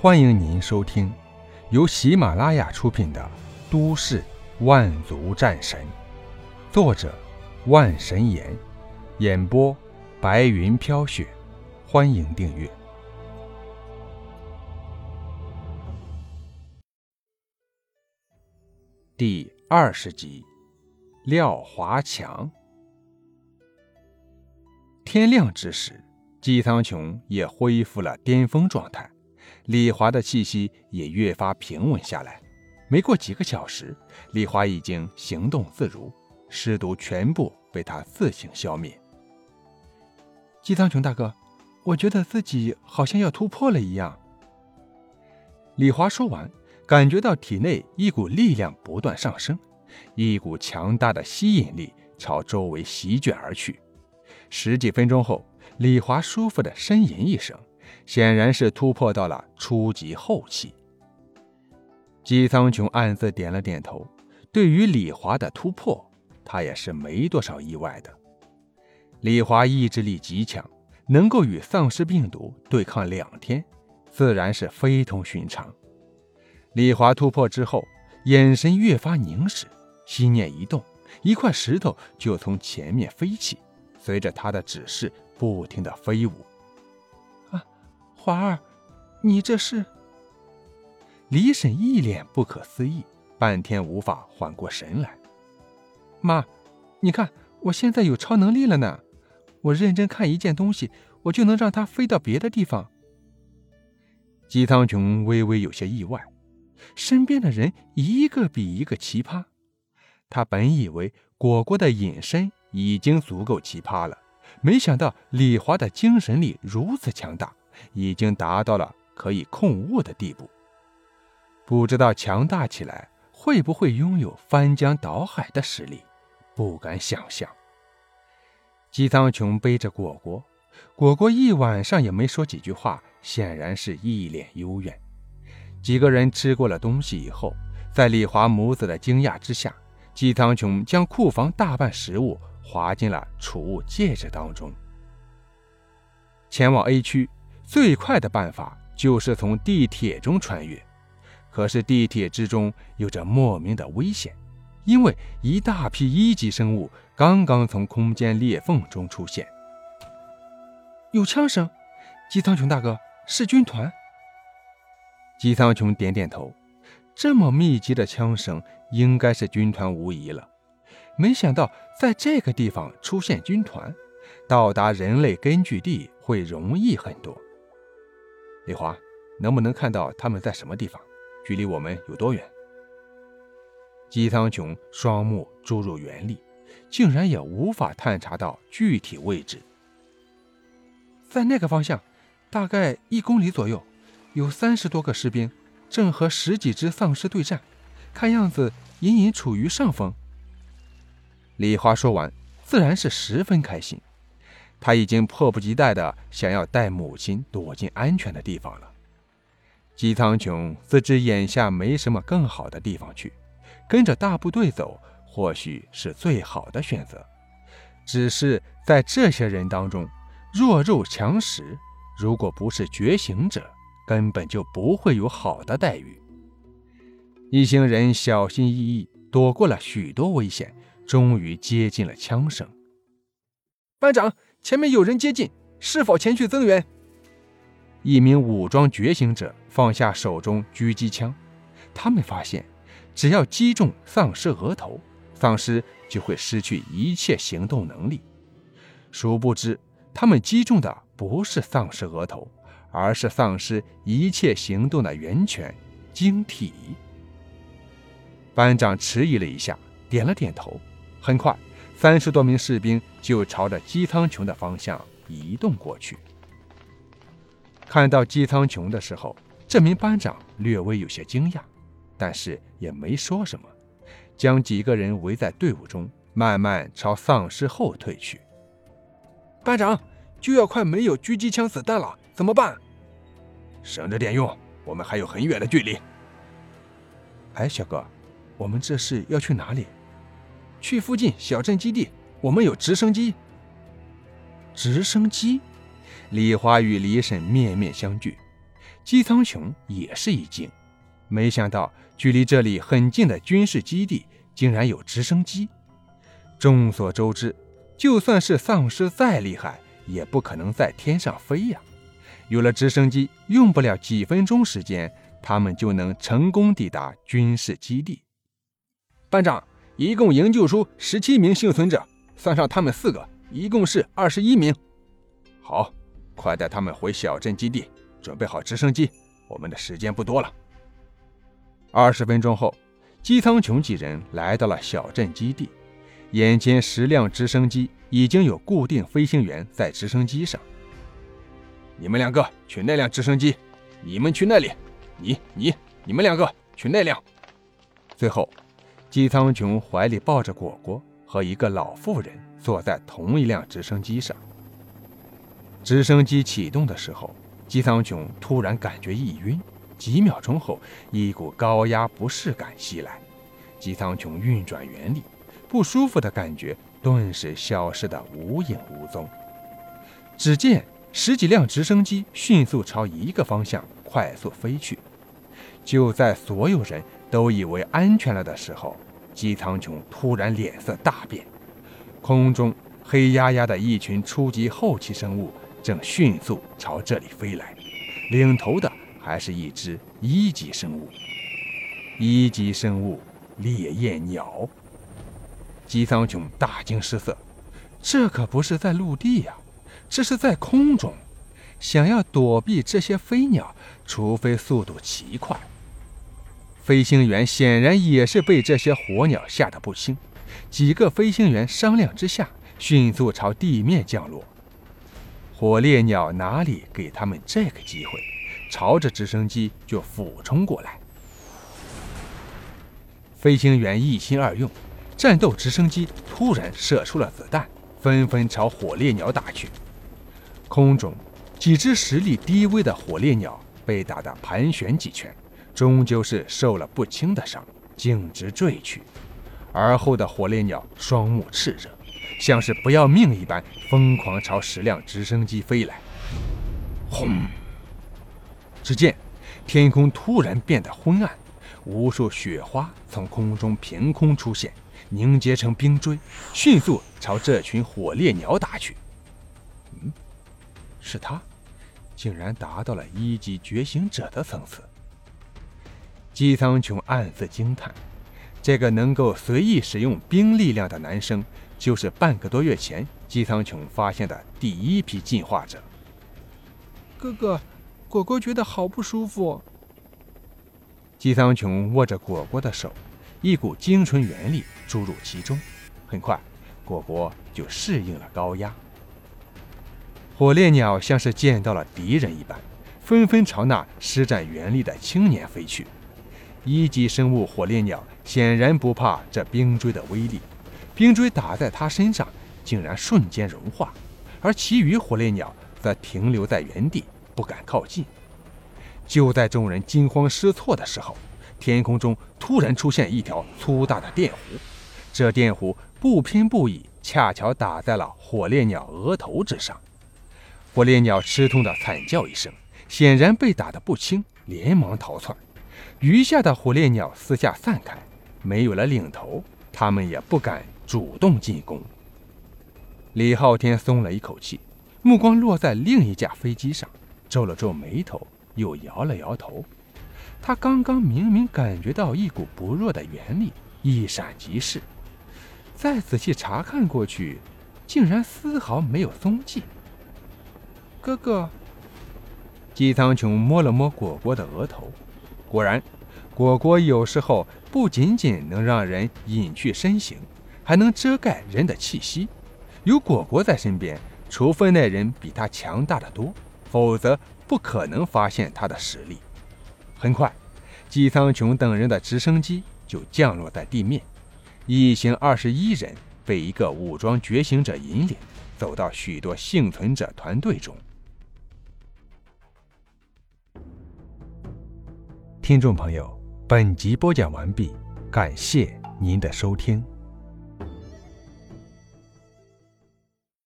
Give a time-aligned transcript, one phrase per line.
[0.00, 1.12] 欢迎您收听
[1.70, 3.20] 由喜马拉雅出品的
[3.68, 4.22] 《都市
[4.60, 5.80] 万族战神》，
[6.72, 7.12] 作者
[7.66, 8.56] 万神岩，
[9.18, 9.76] 演播
[10.20, 11.26] 白云飘雪。
[11.84, 12.70] 欢迎订阅
[19.16, 20.44] 第二十集
[21.28, 22.48] 《廖华强》。
[25.04, 26.00] 天亮之时，
[26.40, 29.10] 姬苍穹也恢复了巅峰状态。
[29.68, 32.40] 李华的气息也越发平稳下来。
[32.88, 33.94] 没过几个小时，
[34.32, 36.10] 李华已经行动自如，
[36.48, 38.98] 尸毒全部被他自行消灭。
[40.62, 41.34] 姬苍穹大哥，
[41.84, 44.18] 我觉得自己好像要突破了一样。
[45.76, 46.50] 李华说完，
[46.86, 49.58] 感觉到体内一股力量不断上升，
[50.14, 53.78] 一股强大的吸引力朝周围席卷而去。
[54.48, 55.44] 十几分钟后，
[55.76, 57.54] 李华舒服的呻吟一声。
[58.06, 60.74] 显然是突破到了初级后期。
[62.24, 64.06] 姬苍穹暗自点了点头，
[64.52, 66.04] 对于李华的突破，
[66.44, 68.12] 他也是没多少意外的。
[69.20, 70.64] 李华意志力极强，
[71.08, 73.64] 能够与丧尸病毒对抗两天，
[74.10, 75.74] 自然是非同寻常。
[76.74, 77.82] 李华突破之后，
[78.26, 79.66] 眼神越发凝视，
[80.06, 80.82] 心念一动，
[81.22, 83.58] 一块石头就从前面飞起，
[83.98, 86.32] 随着他的指示不停的飞舞。
[88.18, 88.58] 华儿，
[89.22, 89.86] 你这是？
[91.28, 93.04] 李婶一脸不可思议，
[93.38, 95.16] 半天无法缓过神来。
[96.20, 96.44] 妈，
[97.00, 99.00] 你看我现在有超能力了呢！
[99.62, 100.90] 我认真看一件东西，
[101.22, 102.90] 我就能让它飞到别的地方。
[104.48, 106.20] 姬苍穹微微有些意外，
[106.96, 109.44] 身边的人一个比一个奇葩。
[110.28, 114.18] 他本以为果果的隐身已经足够奇葩了，
[114.60, 117.54] 没想到李华的精神力如此强大。
[117.92, 120.48] 已经达到了可以控物的地步，
[121.66, 126.02] 不知道强大起来会不会拥有翻江倒海的实力，
[126.54, 127.48] 不敢想象。
[128.90, 130.42] 姬苍穹背着果果，
[130.96, 134.98] 果果一晚上也没说几句话，显然是一脸幽怨。
[135.82, 137.52] 几个人吃过了东西以后，
[137.92, 139.74] 在李华母子的惊讶之下，
[140.14, 144.72] 姬苍穹将库房大半食物划进了储物戒指当中，
[146.50, 147.28] 前往 A 区。
[147.68, 150.82] 最快的办法就是从地铁中穿越，
[151.50, 154.34] 可是地铁之中有着莫名的危险，
[154.86, 159.46] 因为一大批一级生物刚刚从空间裂缝中出现。
[161.12, 161.68] 有枪声，
[162.30, 163.92] 姬苍穹大哥是军团。
[165.38, 166.50] 姬苍穹点点头，
[167.14, 168.62] 这么密集的枪声，
[168.92, 170.48] 应该是军团无疑了。
[171.18, 173.94] 没想到在这个地方出现军团，
[174.48, 177.38] 到达人类根据地会容易很多。
[178.68, 178.94] 李华，
[179.40, 181.00] 能不能看到他们在什么地方？
[181.42, 182.44] 距离我们有多远？
[184.10, 186.38] 姬苍穹双目注入元力，
[186.90, 189.62] 竟然也无法探查到具体位置。
[191.30, 191.98] 在那个方向，
[192.50, 193.82] 大概一公里左右，
[194.34, 195.50] 有三十多个士兵，
[195.88, 197.62] 正和十几只丧尸对战，
[198.12, 200.12] 看样子隐隐处于上风。
[201.56, 202.30] 李华说完，
[202.64, 203.98] 自然是十分开心。
[204.80, 208.90] 他已经迫不及待地想要带母亲躲进安全的地方了。
[209.96, 213.32] 姬苍穹自知眼下没什么更好的地方去，
[213.88, 217.24] 跟着大部队走或许是最好的选择。
[218.06, 220.08] 只是在这些人当中，
[220.54, 221.76] 弱肉强食，
[222.16, 223.68] 如果不是觉醒者，
[224.06, 226.22] 根本就不会有好的待遇。
[227.50, 230.72] 一行人小心翼翼躲过了许多危险，
[231.06, 232.68] 终于接近了枪声。
[233.98, 234.32] 班长。
[234.62, 236.84] 前面有人接近，是否前去增援？
[238.02, 241.34] 一名武装觉醒者放下手中狙击枪，
[241.94, 242.64] 他们发现，
[243.14, 245.00] 只要击中丧尸额头，
[245.34, 248.20] 丧尸就会失去一切行动能力。
[249.10, 249.78] 殊不知，
[250.12, 252.46] 他们击中的不是丧尸额头，
[252.90, 255.74] 而是丧尸一切行动的源泉——
[256.12, 256.72] 晶体。
[258.54, 259.78] 班长迟疑了一下，
[260.10, 260.78] 点了点头。
[261.20, 261.56] 很快。
[262.00, 266.16] 三十多名士兵就朝着姬苍穹的方向移动过去。
[267.88, 269.34] 看到姬苍穹的时候，
[269.66, 271.60] 这名班长略微有些惊讶，
[272.16, 273.68] 但是也没说什么，
[274.36, 278.40] 将几个人围在队伍中，慢慢朝丧尸后退去。
[279.64, 280.00] 班长，
[280.40, 282.78] 就要快没有狙击枪子弹了，怎么办？
[283.82, 285.98] 省着点用，我们还有很远的距离。
[287.54, 288.06] 哎，小哥，
[288.56, 289.88] 我们这是要去哪里？
[290.80, 292.08] 去附近小镇基地，
[292.40, 293.34] 我们有直升机。
[294.74, 295.60] 直升机，
[296.30, 298.34] 李华与李婶面面相觑。
[299.04, 300.70] 姬苍穹也是一惊，
[301.28, 305.68] 没想到距离这里很近的军事基地竟然有直升机。
[306.58, 307.54] 众所周知，
[307.96, 311.80] 就算是丧尸再厉害，也不可能在天上飞呀。
[312.48, 318.22] 有了直升机，用不了几分钟时间，他们就能成功抵达军事基地。
[319.30, 319.62] 班长，
[319.98, 322.00] 一共营救出十七名幸存者，
[322.36, 324.72] 算上他们四个，一共是二十一名。
[325.60, 325.92] 好，
[326.36, 327.90] 快带他们回小镇基地，
[328.22, 329.10] 准备好直升机，
[329.48, 330.52] 我们的时间不多了。
[331.90, 332.72] 二十分钟后，
[333.24, 335.68] 姬苍穹几人来到了小镇基地，
[336.30, 340.60] 眼前十辆直升机已经有固定飞行员在直升机上。
[341.96, 343.56] 你们两个去那辆直升机，
[344.00, 344.70] 你们去那里，
[345.16, 345.74] 你你
[346.04, 347.20] 你们两个去那辆。
[348.14, 348.48] 最后，
[349.10, 354.36] 姬苍穹怀里抱着果果和一个老妇人坐在同一辆直升机上。
[355.82, 357.34] 直升机启动的时候，
[357.66, 359.60] 姬苍穹突然感觉一晕，
[359.96, 360.78] 几秒钟后，
[361.10, 363.18] 一股高压不适感袭来，
[363.80, 365.22] 姬苍穹运转原力，
[365.68, 369.28] 不舒服的感觉顿时消失得无影无踪。
[370.36, 370.84] 只见。
[371.10, 374.98] 十几辆直升机迅速朝一个方向快速飞去。
[375.82, 378.96] 就在所有人都以为安全了的时候，
[379.34, 381.44] 姬苍穹突然脸色大变。
[382.20, 385.52] 空中黑压压的一群初级后期生物
[385.82, 387.74] 正迅速朝这里飞来，
[388.30, 388.90] 领头的
[389.20, 391.08] 还是一只一级生物。
[392.18, 393.20] 一级生物
[393.58, 394.68] 烈焰鸟。
[395.86, 397.36] 姬苍穹大惊失色，
[398.02, 399.54] 这可不是在陆地呀！
[400.10, 401.14] 这是在空中，
[401.80, 405.58] 想要躲避这些飞鸟，除非速度奇快。
[406.88, 410.16] 飞行员显然也是被这些火鸟吓得不轻，
[410.70, 412.48] 几个飞行员商量之下，
[412.78, 414.42] 迅速朝地面降落。
[415.54, 418.12] 火烈鸟哪里给他们这个机会，
[418.70, 420.98] 朝着直升机就俯冲过来。
[423.36, 424.70] 飞行员一心二用，
[425.14, 427.68] 战斗直升机突然射出了子弹，
[428.00, 429.68] 纷纷朝火烈鸟打去。
[430.68, 431.14] 空中，
[431.58, 435.30] 几只实力低微的火烈鸟被打得盘旋几圈，
[435.78, 437.64] 终究是受了不轻的伤，
[437.96, 439.00] 径直坠去。
[439.72, 441.88] 而后的火烈鸟双目炽热，
[442.40, 446.00] 像是不要命一般，疯狂朝十辆直升机飞来。
[447.08, 447.46] 轰！
[448.82, 449.14] 只见
[449.68, 451.30] 天空突然变得昏暗，
[451.84, 454.72] 无数雪花从空中凭空出现，
[455.08, 456.18] 凝结成冰锥，
[456.52, 458.96] 迅速朝这群火烈鸟打去。
[460.02, 460.12] 嗯。
[461.00, 461.40] 是他，
[462.16, 464.82] 竟然达到了一级觉醒者的层次。
[466.38, 467.92] 姬苍穹暗自惊叹：
[468.62, 471.44] 这个能够随意使用冰力量的男生，
[471.80, 475.82] 就是半个多月前姬苍穹发现的第一批进化者。
[477.18, 477.60] 哥哥，
[478.08, 479.60] 果果觉得好不舒服。
[481.18, 482.92] 姬苍穹握着果果的手，
[483.42, 485.60] 一股精纯元力注入其中，
[486.06, 486.38] 很快，
[486.84, 488.72] 果果就适应了高压。
[490.36, 492.56] 火烈鸟像是见到了敌人一般，
[493.02, 495.84] 纷纷朝那施展元力的青年飞去。
[496.68, 500.38] 一级生物火烈鸟显然不怕这冰锥的威力，
[500.94, 502.28] 冰锥打在它身上，
[502.62, 503.90] 竟然瞬间融化，
[504.42, 505.50] 而其余火烈鸟
[505.80, 507.04] 则停留在原地，
[507.34, 508.04] 不敢靠近。
[509.06, 511.16] 就在众人惊慌失措的时候，
[511.58, 514.58] 天空中突然出现一条粗大的电弧，
[515.10, 519.74] 这电弧不偏不倚，恰巧打在了火烈鸟额头之上。
[520.74, 522.52] 火烈鸟吃痛的惨叫一声，
[522.88, 525.34] 显然被打得不轻，连忙逃窜。
[526.00, 527.98] 余下的火烈鸟四下散开，
[528.42, 531.82] 没有了领头，他们也不敢主动进攻。
[533.14, 534.60] 李昊天松了一口气，
[535.02, 536.88] 目光落在另一架飞机上，
[537.28, 538.24] 皱了皱眉头，
[538.54, 539.64] 又摇了摇头。
[540.40, 543.52] 他刚刚明明感觉到一股不弱的元力
[543.82, 544.80] 一闪即逝，
[545.74, 547.38] 再仔细查看过去，
[547.88, 549.64] 竟然丝毫没有踪迹。
[551.00, 551.50] 哥哥，
[552.72, 554.92] 姬苍穹摸了摸果果的额头，
[555.48, 555.82] 果然，
[556.34, 560.18] 果果有时候不仅仅能让人隐去身形，
[560.62, 562.28] 还能遮盖人的气息。
[562.84, 563.98] 有果果在身边，
[564.30, 566.32] 除非那人比他强大的多，
[566.70, 569.18] 否则不可能发现他的实力。
[569.98, 570.32] 很快，
[570.88, 574.00] 姬苍穹等人的直升机就降落在地面，
[574.66, 578.16] 一行二十一人被一个武装觉醒者引领，
[578.56, 580.76] 走到许多幸存者团队中。
[585.48, 586.06] 听众朋友，
[586.46, 587.72] 本集播讲完毕，
[588.10, 589.82] 感谢您的收听。